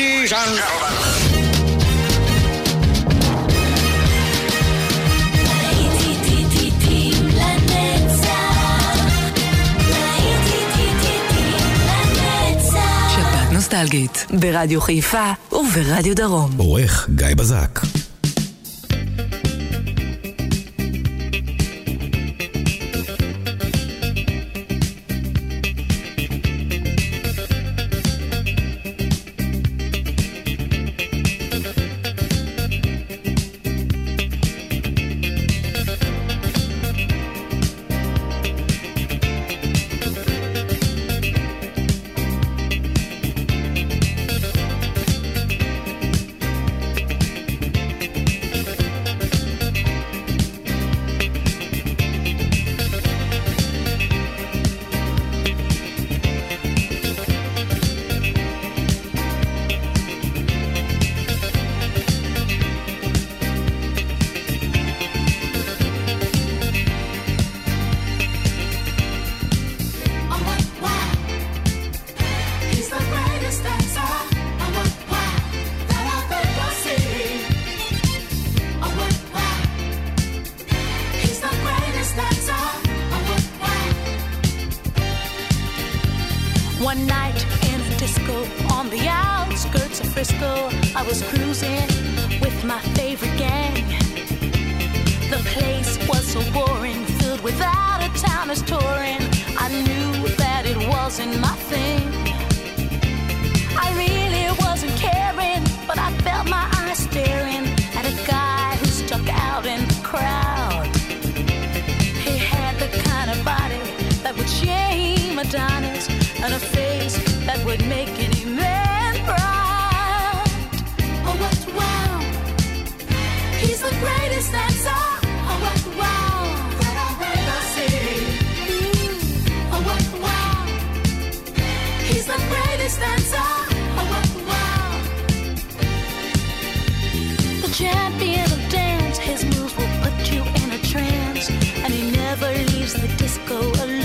ladies 0.00 0.32
and 0.32 0.56
gentlemen. 0.56 1.30
ברדיו 14.40 14.80
חיפה 14.80 15.32
וברדיו 15.52 16.16
דרום. 16.16 16.50
עורך 16.58 17.08
גיא 17.14 17.34
בזק 17.36 17.80
in 101.18 101.40
my 101.40 101.56
face. 101.68 102.19
just 143.30 143.46
go 143.46 143.60
alone. 143.60 143.99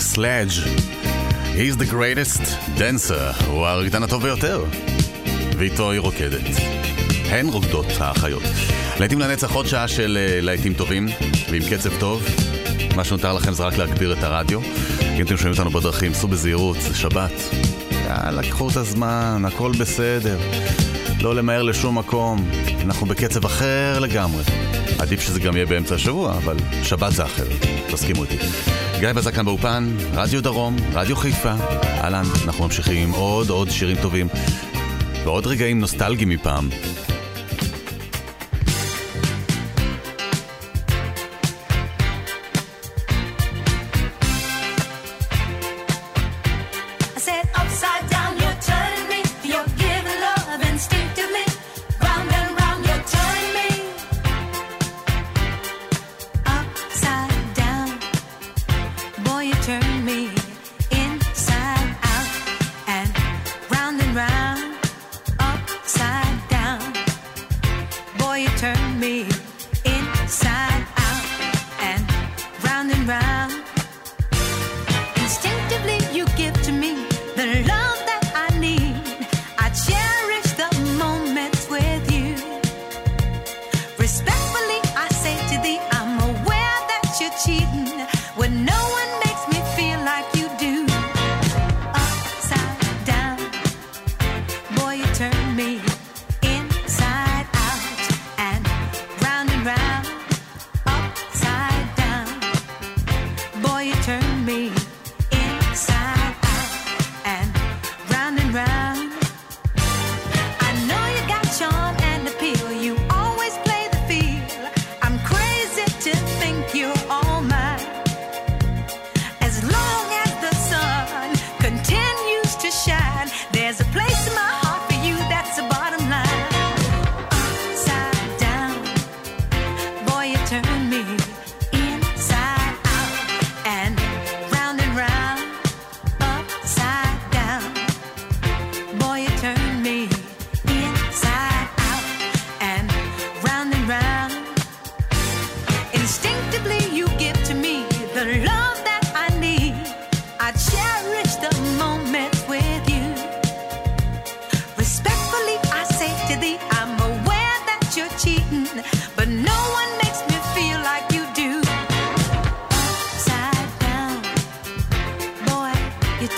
סלאג' 0.00 0.48
He's 1.54 1.76
the 1.76 1.92
greatest 1.92 2.42
dancer, 2.78 3.46
הוא 3.46 3.66
הרקדן 3.66 4.02
הטוב 4.02 4.22
ביותר. 4.22 4.64
ואיתו 5.58 5.90
היא 5.90 6.00
רוקדת. 6.00 6.40
הן 7.24 7.46
רוקדות, 7.46 7.86
האחיות. 7.98 8.42
להיטים 9.00 9.18
לנצח 9.18 9.52
עוד 9.52 9.66
שעה 9.66 9.88
של 9.88 10.18
אה, 10.20 10.40
להיטים 10.40 10.74
טובים, 10.74 11.08
ועם 11.50 11.62
קצב 11.70 12.00
טוב. 12.00 12.26
מה 12.96 13.04
שנותר 13.04 13.32
לכם 13.32 13.52
זה 13.52 13.62
רק 13.62 13.76
להגביר 13.76 14.12
את 14.12 14.22
הרדיו. 14.22 14.60
אם 15.16 15.22
אתם 15.22 15.36
שומעים 15.36 15.58
אותנו 15.58 15.70
בדרכים, 15.70 16.14
סעו 16.14 16.28
בזהירות, 16.28 16.76
זה 16.80 16.94
שבת. 16.94 17.32
יאללה, 18.06 18.42
קחו 18.42 18.68
את 18.68 18.76
הזמן, 18.76 19.42
הכל 19.46 19.72
בסדר. 19.78 20.38
לא 21.20 21.34
למהר 21.34 21.62
לשום 21.62 21.98
מקום, 21.98 22.50
אנחנו 22.84 23.06
בקצב 23.06 23.44
אחר 23.44 23.98
לגמרי. 23.98 24.42
עדיף 24.98 25.20
שזה 25.20 25.40
גם 25.40 25.56
יהיה 25.56 25.66
באמצע 25.66 25.94
השבוע, 25.94 26.36
אבל 26.36 26.56
שבת 26.82 27.12
זה 27.12 27.24
אחר, 27.24 27.46
תסכימו 27.90 28.22
איתי. 28.22 28.36
גיא 29.04 29.12
בזק 29.12 29.34
כאן 29.34 29.44
באופן, 29.44 29.96
רדיו 30.12 30.42
דרום, 30.42 30.76
רדיו 30.92 31.16
חיפה. 31.16 31.52
אהלן, 31.84 32.24
אנחנו 32.44 32.64
ממשיכים 32.64 33.08
עם 33.08 33.14
עוד 33.14 33.50
עוד 33.50 33.70
שירים 33.70 33.96
טובים 34.02 34.26
ועוד 35.24 35.46
רגעים 35.46 35.80
נוסטלגיים 35.80 36.28
מפעם. 36.28 36.68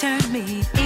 And 0.04 0.32
me 0.32 0.62
feeling's 0.62 0.86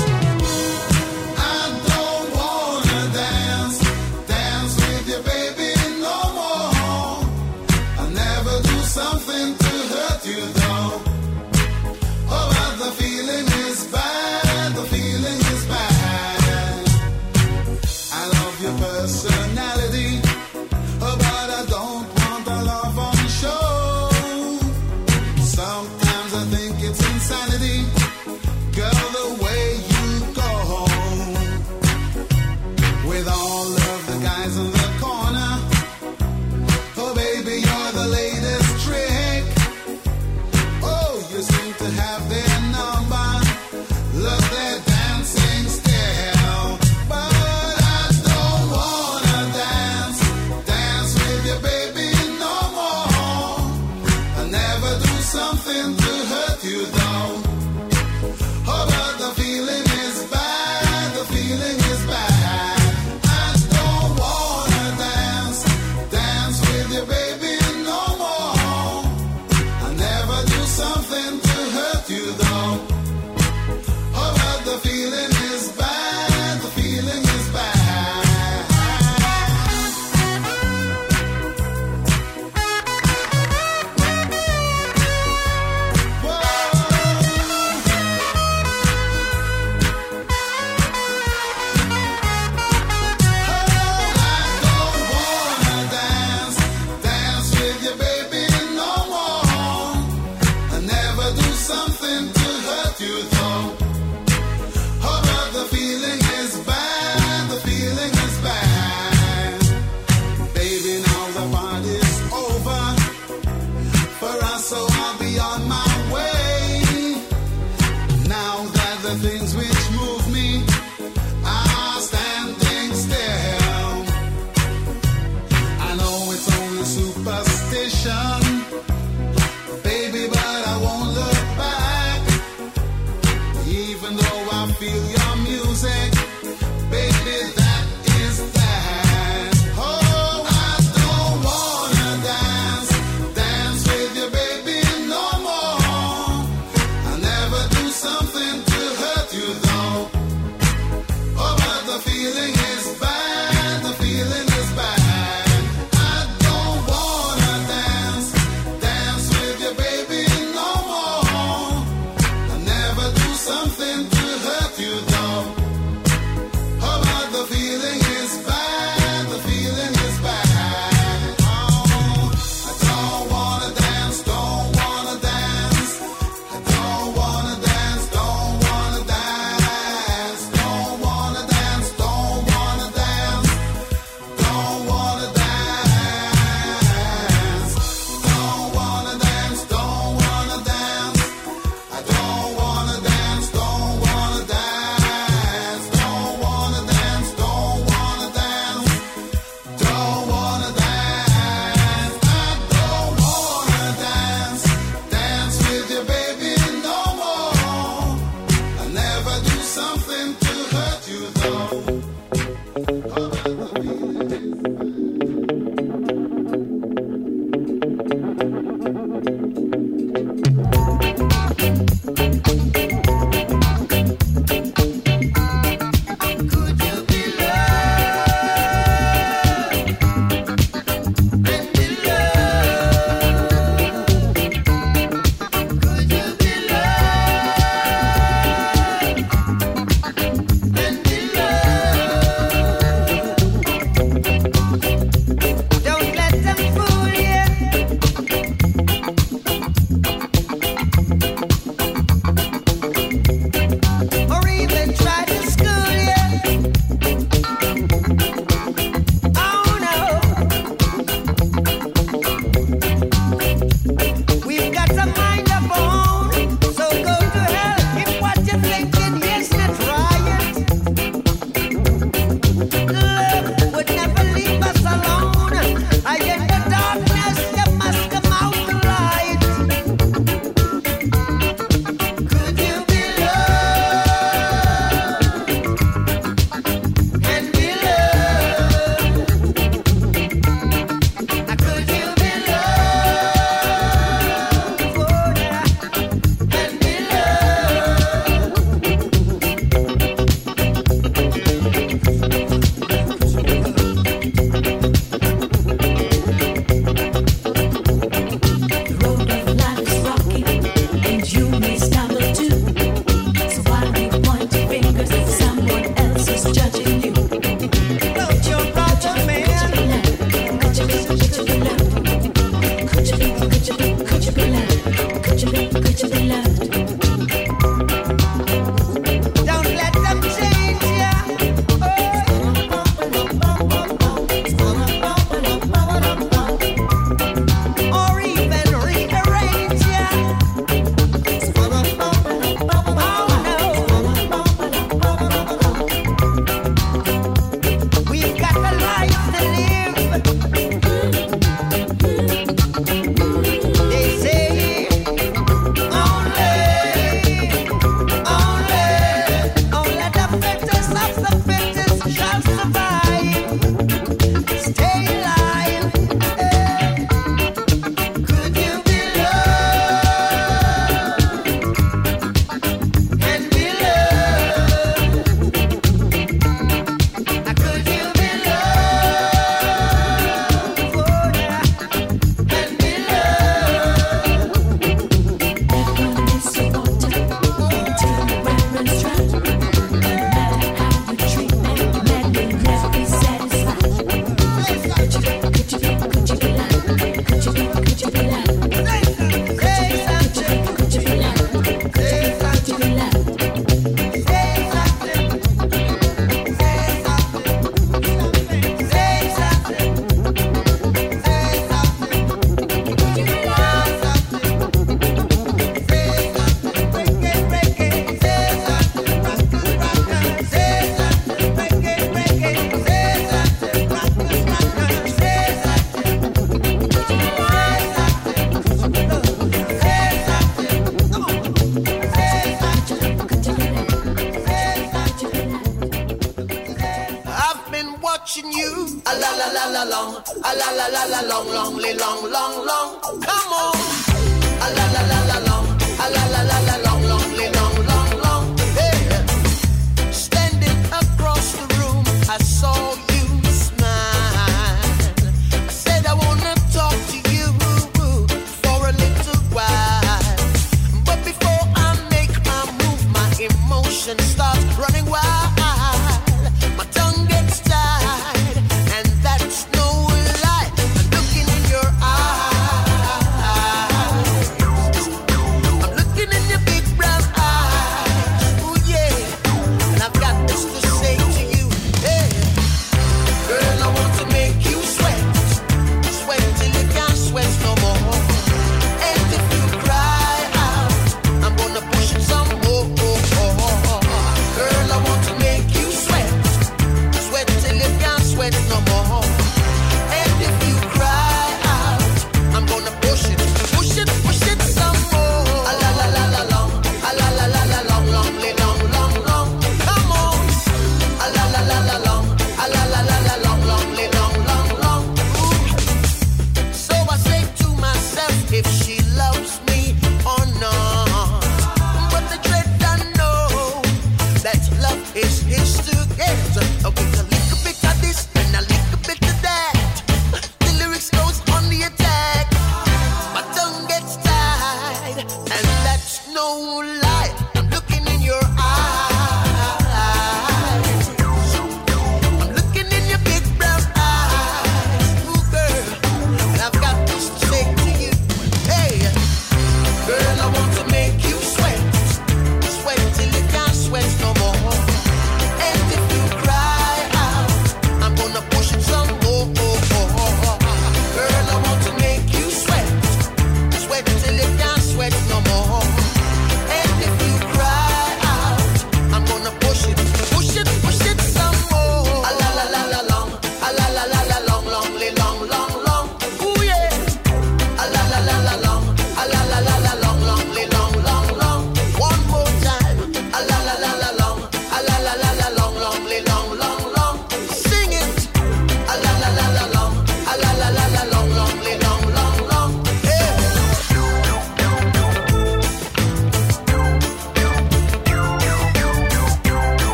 the 119.13 119.27
things 119.27 119.55
which 119.55 119.91
move. 119.91 120.10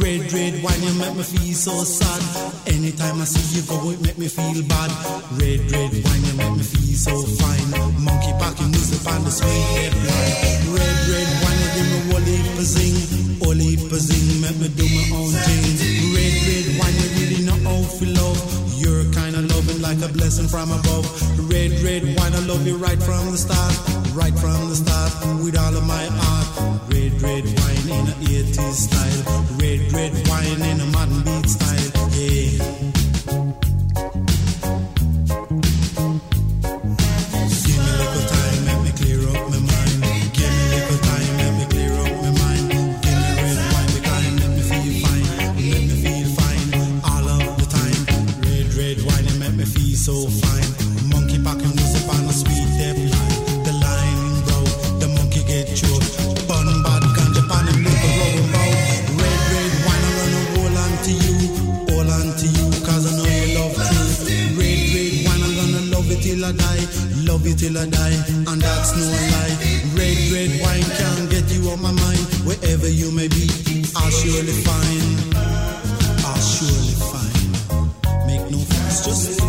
Red, 0.00 0.32
red 0.32 0.62
wine, 0.62 0.82
you 0.82 0.94
make 0.98 1.16
me 1.16 1.22
feel 1.22 1.54
so 1.54 1.84
sad. 1.84 2.22
Anytime 2.66 3.20
I 3.20 3.24
see 3.24 3.58
you 3.58 3.62
go, 3.68 3.90
it 3.90 4.00
make 4.00 4.18
me 4.18 4.28
feel 4.28 4.62
bad. 4.66 4.90
Red, 5.38 5.60
red 5.70 5.92
wine, 6.04 6.24
you 6.24 6.34
make 6.34 6.54
me 6.58 6.64
feel 6.64 6.96
so 6.96 7.14
fine. 7.38 7.70
Monkey 8.02 8.32
packing 8.40 8.70
music 8.70 9.02
on 9.06 9.24
the 9.24 9.30
sweet 9.30 9.66
red 9.76 9.94
wine. 9.94 10.74
Red, 10.74 10.98
red 11.10 11.28
wine, 11.42 11.60
you 11.62 11.70
give 11.76 11.88
me 11.92 11.98
whole 12.12 12.26
heap 12.26 12.58
of 12.58 12.66
zing. 12.66 12.98
Whole 13.42 13.60
heap 13.60 13.92
of 13.92 14.00
zing, 14.00 14.40
make 14.40 14.58
me 14.58 14.68
do 14.72 14.84
my 14.86 15.04
own 15.16 15.32
thing. 15.32 15.64
Red, 16.16 16.34
red 16.48 16.66
wine, 16.80 16.96
you 17.00 17.08
really 17.20 17.40
know 17.44 17.58
how 17.66 17.80
to 17.82 18.04
love. 18.18 18.40
You're 18.80 19.04
kind 19.12 19.31
a 20.02 20.08
blessing 20.08 20.48
from 20.48 20.70
above. 20.70 21.06
Red, 21.50 21.70
red 21.80 22.02
wine, 22.02 22.34
I 22.34 22.40
love 22.46 22.66
you 22.66 22.76
right 22.76 23.00
from 23.00 23.30
the 23.30 23.38
start. 23.38 23.74
Right 24.14 24.36
from 24.38 24.68
the 24.68 24.76
start, 24.76 25.12
with 25.42 25.56
all 25.56 25.74
of 25.76 25.86
my 25.86 26.04
heart. 26.10 26.82
Red, 26.88 27.20
red 27.22 27.44
wine 27.44 27.88
in 27.88 28.08
a 28.08 28.16
80s 28.24 28.74
style. 28.86 29.22
Red, 29.58 29.92
red 29.92 30.12
wine 30.28 30.62
in 30.62 30.80
a 30.80 30.86
modern 30.86 31.22
beat 31.22 31.48
style. 31.48 31.71
It 67.52 67.58
till 67.58 67.78
I 67.78 67.86
die, 67.86 68.18
and 68.50 68.60
that's 68.60 68.90
no 68.96 69.04
lie. 69.04 69.54
Red, 69.98 70.18
red 70.32 70.52
wine 70.62 70.88
can't 70.98 71.30
get 71.30 71.46
you 71.52 71.70
on 71.70 71.80
my 71.82 71.92
mind, 71.92 72.24
wherever 72.44 72.88
you 72.88 73.10
may 73.10 73.28
be, 73.28 73.48
I'll 73.96 74.10
surely 74.10 74.56
find, 74.68 75.34
I'll 76.24 76.32
ah, 76.32 76.40
surely 76.54 76.96
find. 77.10 78.26
Make 78.26 78.50
no 78.50 78.58
fuss, 78.58 79.04
just 79.04 79.41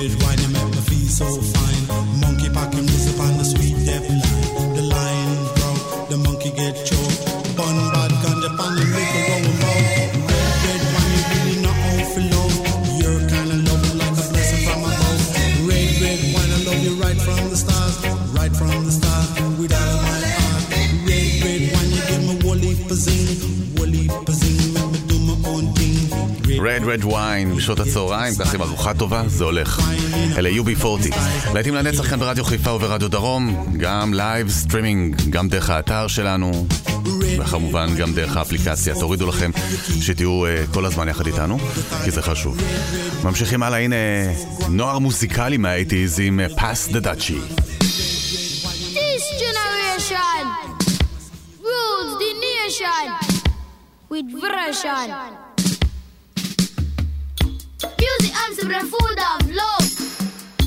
Red, 0.00 0.22
wine, 0.22 0.38
it 0.38 0.48
make 0.48 0.64
me 0.64 0.80
feel 0.80 1.08
so 1.08 1.42
fine. 1.42 1.59
רד 26.90 27.04
רד 27.04 27.12
ויין 27.12 27.56
בשעות 27.56 27.80
הצהריים, 27.80 28.34
ככה 28.34 28.54
עם 28.54 28.62
ארוחה 28.62 28.94
טובה, 28.94 29.22
זה 29.26 29.44
הולך. 29.44 29.80
אלה 30.36 30.50
UB40. 30.50 31.16
להיטים 31.54 31.74
לנצח 31.74 32.10
כאן 32.10 32.18
ברדיו 32.20 32.44
חיפה 32.44 32.72
וברדיו 32.72 33.08
דרום, 33.08 33.66
גם 33.76 34.14
לייב 34.14 34.50
סטרימינג, 34.50 35.22
גם 35.30 35.48
דרך 35.48 35.70
האתר 35.70 36.06
שלנו, 36.06 36.66
וכמובן 37.38 37.94
גם 37.96 38.12
דרך 38.12 38.36
האפליקציה. 38.36 38.94
תורידו 38.94 39.26
לכם 39.26 39.50
שתהיו 40.00 40.46
uh, 40.46 40.74
כל 40.74 40.84
הזמן 40.84 41.08
יחד 41.08 41.26
איתנו, 41.26 41.58
כי 42.04 42.10
זה 42.10 42.22
חשוב. 42.22 42.58
ממשיכים 43.24 43.62
הלאה, 43.62 43.78
הנה 43.78 43.96
נוער 44.68 44.98
מוזיקלי 44.98 45.56
מהאייטיז 45.56 46.20
עם 46.20 46.40
פס 46.56 46.88
דה 46.88 47.00
דאצ'י. 47.00 47.38
Generation 49.42 50.44
rules 51.62 52.12
the. 52.20 52.30
I'm 58.42 58.54
super 58.54 58.84
full 58.92 59.18
of 59.32 59.40
love. 59.62 59.88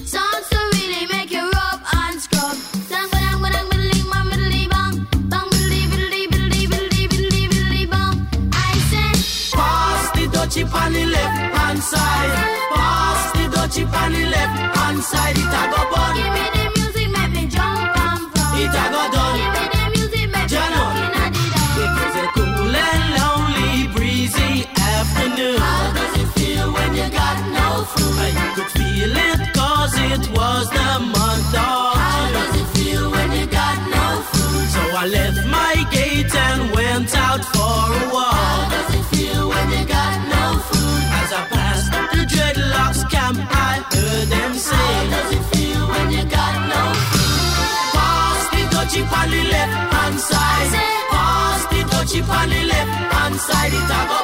Sounds 0.06 0.48
to 0.50 0.60
really 0.74 1.06
make 1.08 1.32
you 1.32 1.50
rub 1.50 1.80
and 1.94 2.22
scrub. 2.22 2.58
Dutchie 10.34 10.66
on 10.72 10.94
the 10.94 11.06
left 11.06 11.56
hand 11.56 11.80
side. 11.80 12.34
Pass 12.76 13.32
the 13.32 13.44
dutchie 13.56 13.86
on 14.02 14.12
the 14.12 14.26
left 14.26 14.78
hand 14.78 15.04
side. 15.04 15.38
It 15.38 15.46
a 15.46 15.62
go 15.72 15.82
bun. 15.92 16.16
give 16.16 16.34
me 16.34 16.46
the 16.54 16.63
I 28.26 28.54
could 28.56 28.72
feel 28.80 29.12
it 29.30 29.54
cause 29.54 29.94
it 29.98 30.24
was 30.32 30.70
the 30.70 30.92
month 31.16 31.54
of 31.68 31.94
How 32.00 32.32
does 32.32 32.54
it 32.62 32.68
feel 32.78 33.12
when 33.12 33.30
you 33.38 33.46
got 33.48 33.78
no 33.98 34.06
food? 34.32 34.66
So 34.76 34.82
I 35.02 35.06
left 35.08 35.42
my 35.48 35.76
gate 35.92 36.34
and 36.34 36.72
went 36.72 37.12
out 37.18 37.44
for 37.54 37.76
a 37.92 38.00
How 38.00 38.14
walk. 38.16 38.72
does 38.72 38.90
it 39.00 39.06
feel 39.14 39.50
when 39.50 39.68
you 39.76 39.84
got 39.98 40.14
no 40.36 40.44
food? 40.68 41.04
As 41.20 41.30
I 41.40 41.42
passed 41.56 41.90
the 42.16 42.24
dreadlocks 42.32 43.02
camp, 43.12 43.38
I 43.70 43.84
heard 43.92 44.28
them 44.36 44.52
How 44.56 44.68
say, 44.68 44.92
does 45.14 45.30
it 45.38 45.44
feel 45.54 45.84
when 45.94 46.08
you 46.16 46.24
got 46.40 46.56
no 46.74 46.82
food? 47.12 47.92
Pass 47.96 48.42
the 48.54 48.62
dutchie 48.74 49.04
on 49.20 49.28
the 49.36 49.44
left 49.54 49.76
hand 49.94 50.20
side. 50.30 50.72
Pass 51.12 51.62
the 51.72 51.80
on 52.40 52.50
the 52.50 52.64
left 52.72 52.96
hand 53.14 53.36
side. 53.48 53.74
It 53.74 53.84
a 53.84 54.02
go 54.08 54.23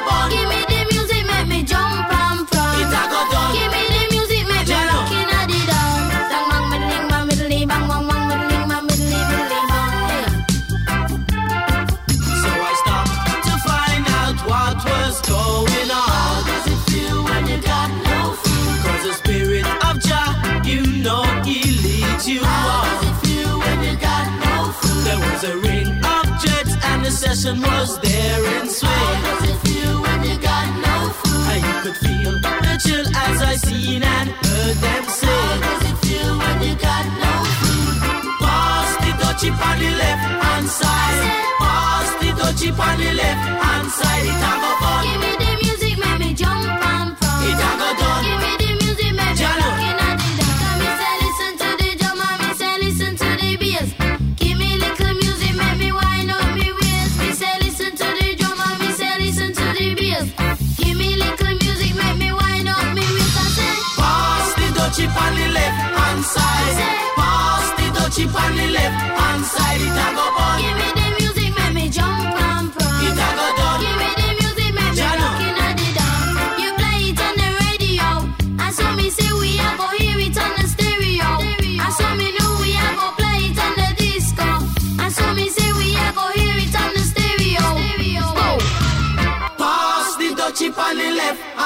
session 27.34 27.60
was 27.60 27.98
there 28.00 28.44
in 28.56 28.66
How 28.66 29.22
does 29.22 29.50
it 29.50 29.58
feel 29.64 30.02
when 30.02 30.24
you 30.24 30.36
got 30.38 30.66
no 30.86 30.96
food? 31.20 31.62
You 31.66 31.74
could 31.82 31.96
feel 32.04 32.32
the 32.66 32.74
chill 32.84 33.06
as 33.06 33.42
I 33.42 33.54
seen 33.56 34.02
and 34.02 34.30
heard 34.30 34.76
them 34.84 35.04
say. 35.04 35.26
How 35.26 35.60
does 35.66 35.90
it 35.90 35.96
feel 36.04 36.32
when 36.42 36.56
you 36.66 36.74
got 36.74 37.06
no 37.24 37.34
food? 37.60 37.96
Pass 38.42 38.90
the 39.02 39.10
dutchie 39.22 39.52
on 39.68 39.76
the 39.78 39.90
left 40.02 40.24
hand 40.42 40.68
side. 40.80 41.22
Pass 41.62 42.08
the 42.20 42.30
dutchie 42.40 42.72
on 42.86 42.98
the 42.98 43.12
left 43.22 43.46
hand 43.62 43.90
side. 43.98 44.26
It 44.26 44.42
a 44.42 44.72
fun. 44.82 45.02
Give 45.06 45.20
me 45.22 45.32
the 45.44 45.49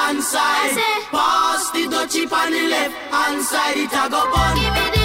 hand 0.05 0.23
side. 0.23 0.77
Pass 1.11 1.71
the 1.71 1.83
dutchie 1.87 2.31
on 2.31 2.51
the 2.51 2.67
left 2.69 2.93
hand 3.13 3.41
side. 3.43 3.77
It 3.77 3.93
a 3.93 4.09
go 4.09 4.21
bun. 4.31 5.04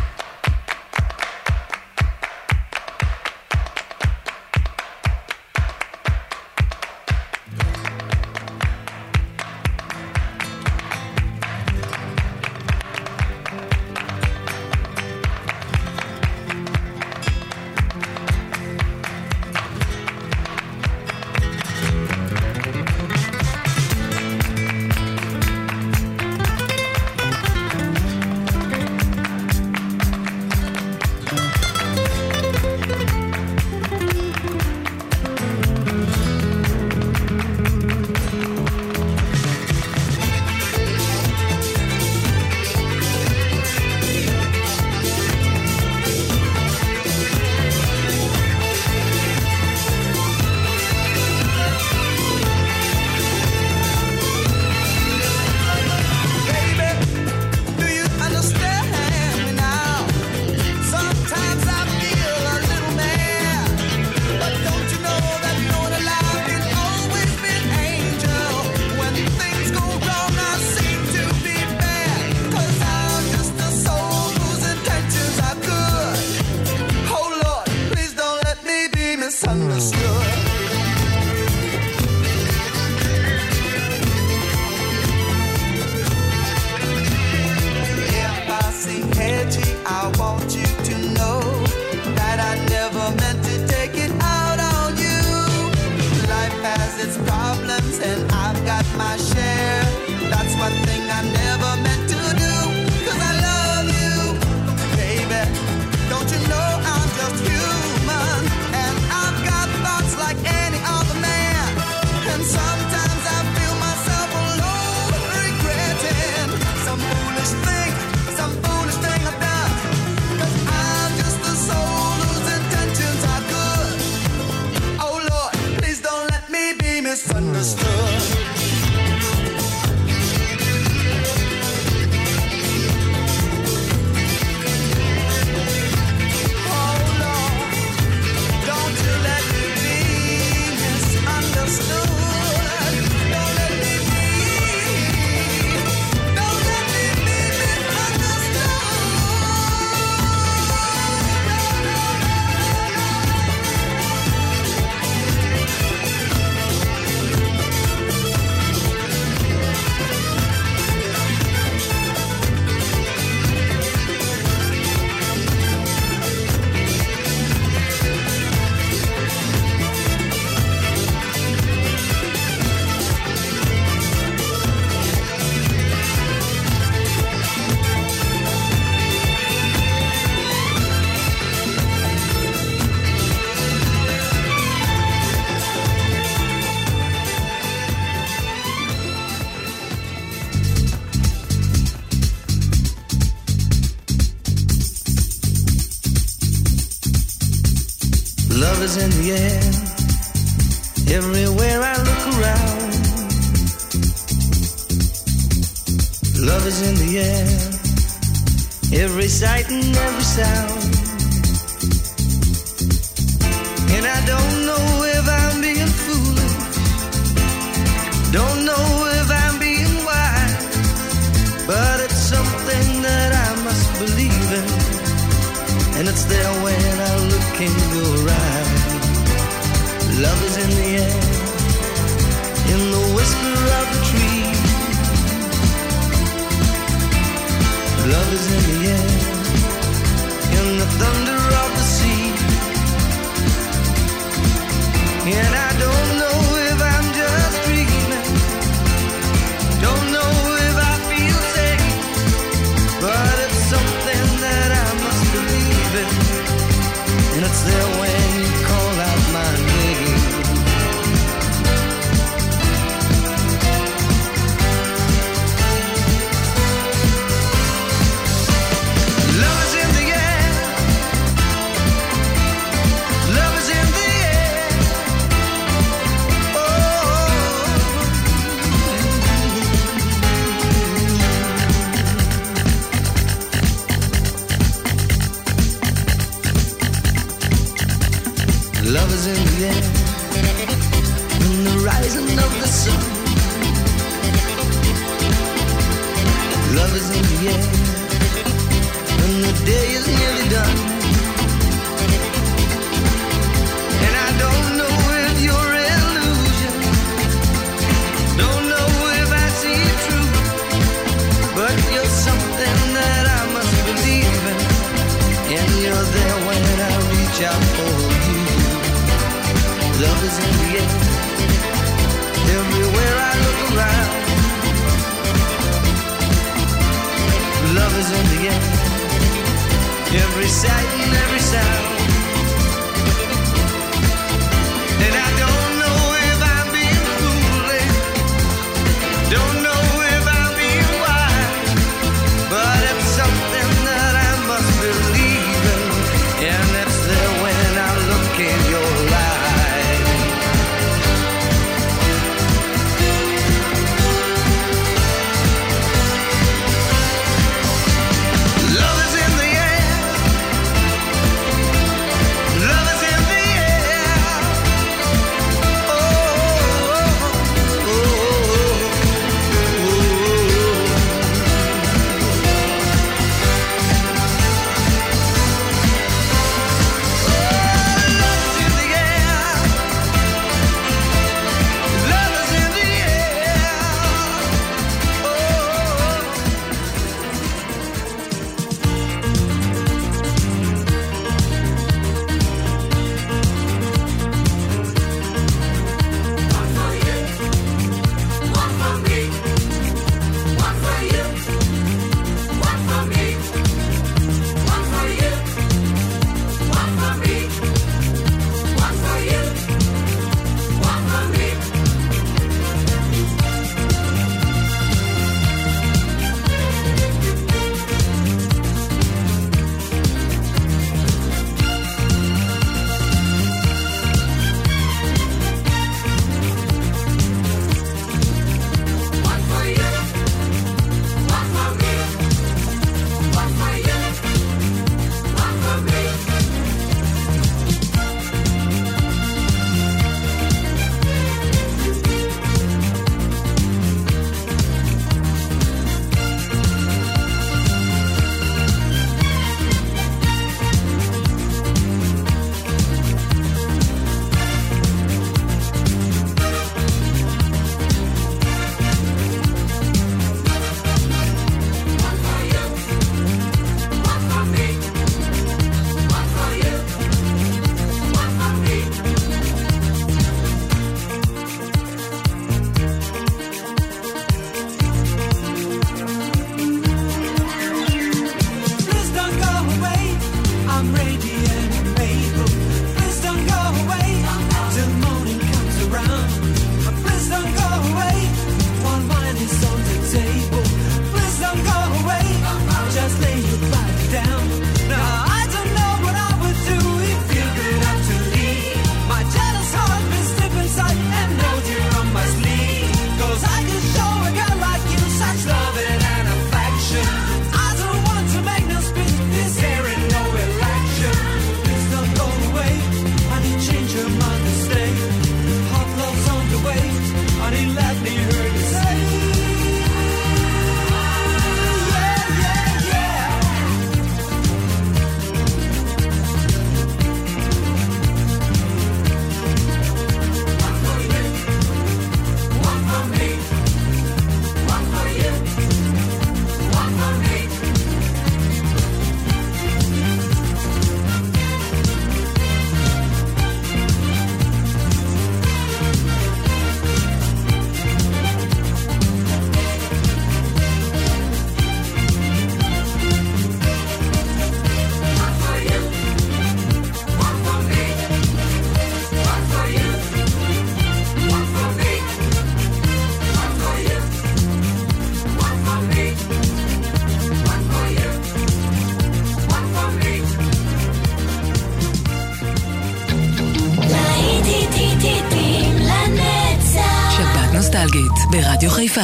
הערבית 578.01 578.31
ברדיו 578.31 578.69
חיפה 578.69 579.01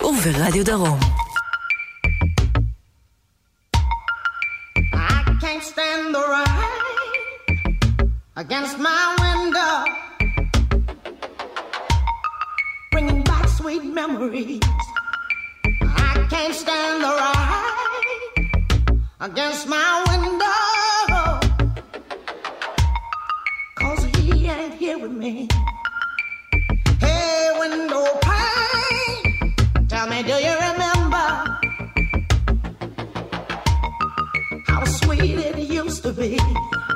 וברדיו 0.00 0.64
דרום. 0.64 1.00
Against 8.44 8.76
my 8.78 9.04
window, 9.24 9.74
bringing 12.92 13.22
back 13.30 13.46
sweet 13.58 13.84
memories. 13.98 14.60
I 16.10 16.12
can't 16.32 16.54
stand 16.62 16.96
the 17.04 17.12
ride 17.20 18.48
against 19.28 19.62
my 19.74 19.90
window, 20.10 20.60
cause 23.80 24.02
he 24.14 24.46
ain't 24.54 24.74
here 24.82 24.98
with 25.02 25.16
me 25.22 25.48
to 36.08 36.14
be. 36.14 36.87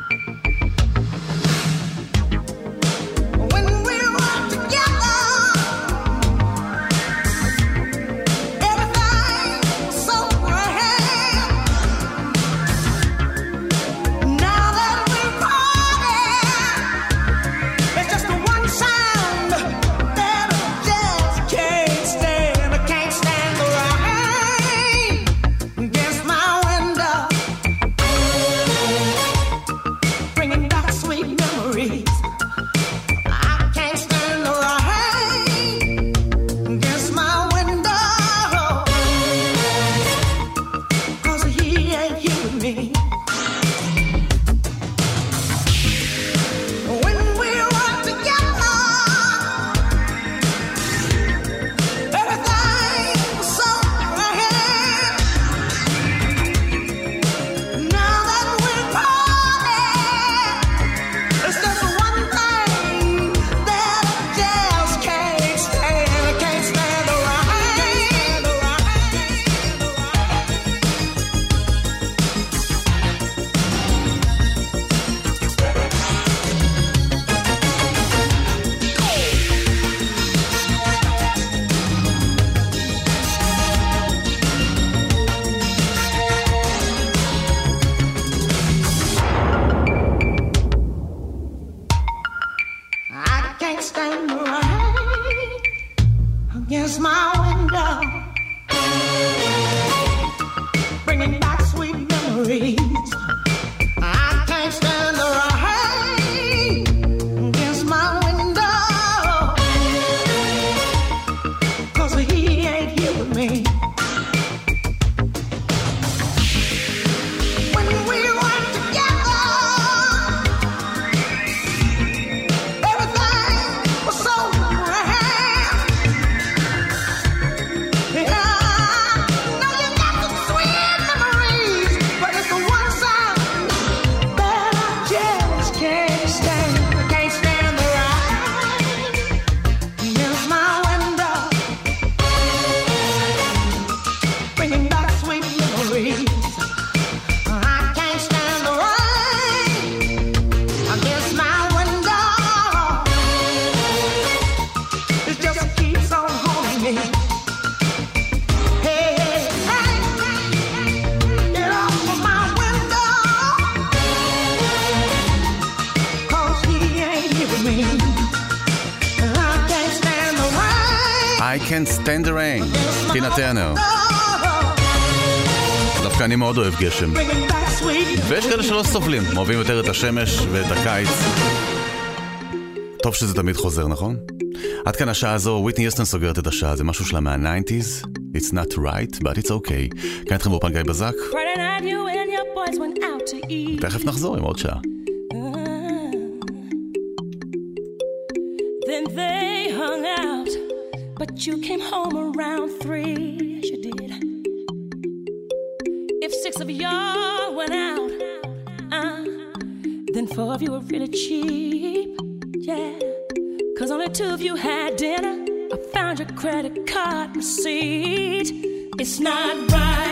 Can't 171.72 171.88
Stand 171.88 172.26
the 172.26 172.30
Rain, 172.30 172.78
טינה 173.12 173.36
טרנר. 173.36 173.74
דווקא 176.02 176.24
אני 176.24 176.36
מאוד 176.36 176.58
אוהב 176.58 176.74
גשם. 176.80 177.10
ויש 178.28 178.46
כאלה 178.46 178.62
שלא 178.62 178.82
סובלים, 178.82 179.22
אוהבים 179.36 179.58
יותר 179.58 179.80
את 179.80 179.88
השמש 179.88 180.38
ואת 180.52 180.66
הקיץ. 180.70 181.08
טוב 183.02 183.14
שזה 183.14 183.34
תמיד 183.34 183.56
חוזר, 183.56 183.88
נכון? 183.88 184.16
עד 184.84 184.96
כאן 184.96 185.08
השעה 185.08 185.32
הזו, 185.32 185.58
וויטני 185.62 185.84
יסטון 185.84 186.04
סוגרת 186.04 186.38
את 186.38 186.46
השעה, 186.46 186.76
זה 186.76 186.84
משהו 186.84 187.04
שלה 187.04 187.20
מה-90's. 187.20 188.06
It's 188.36 188.52
not 188.52 188.74
right, 188.78 189.18
but 189.18 189.38
it's 189.38 189.50
okay. 189.50 189.98
כאן 190.26 190.32
איתכם 190.32 190.50
באופן 190.50 190.72
גיא 190.72 190.82
בזק. 190.82 191.14
תכף 193.80 194.04
נחזור 194.04 194.36
עם 194.36 194.42
עוד 194.42 194.58
שעה. 194.58 194.76
You 201.44 201.58
came 201.58 201.80
home 201.80 202.36
around 202.36 202.70
three, 202.80 203.60
yes, 203.60 203.70
you 203.72 203.82
did. 203.82 204.12
If 206.22 206.32
six 206.32 206.60
of 206.60 206.70
y'all 206.70 207.56
went 207.56 207.72
out, 207.72 208.10
uh, 208.92 209.24
then 210.12 210.28
four 210.28 210.54
of 210.54 210.62
you 210.62 210.70
were 210.70 210.78
really 210.78 211.08
cheap, 211.08 212.16
yeah. 212.54 212.96
Cause 213.76 213.90
only 213.90 214.08
two 214.10 214.32
of 214.32 214.40
you 214.40 214.54
had 214.54 214.94
dinner. 214.94 215.44
I 215.72 215.76
found 215.92 216.20
your 216.20 216.28
credit 216.28 216.86
card 216.86 217.34
receipt. 217.34 218.52
It's 219.00 219.18
not 219.18 219.72
right. 219.72 220.11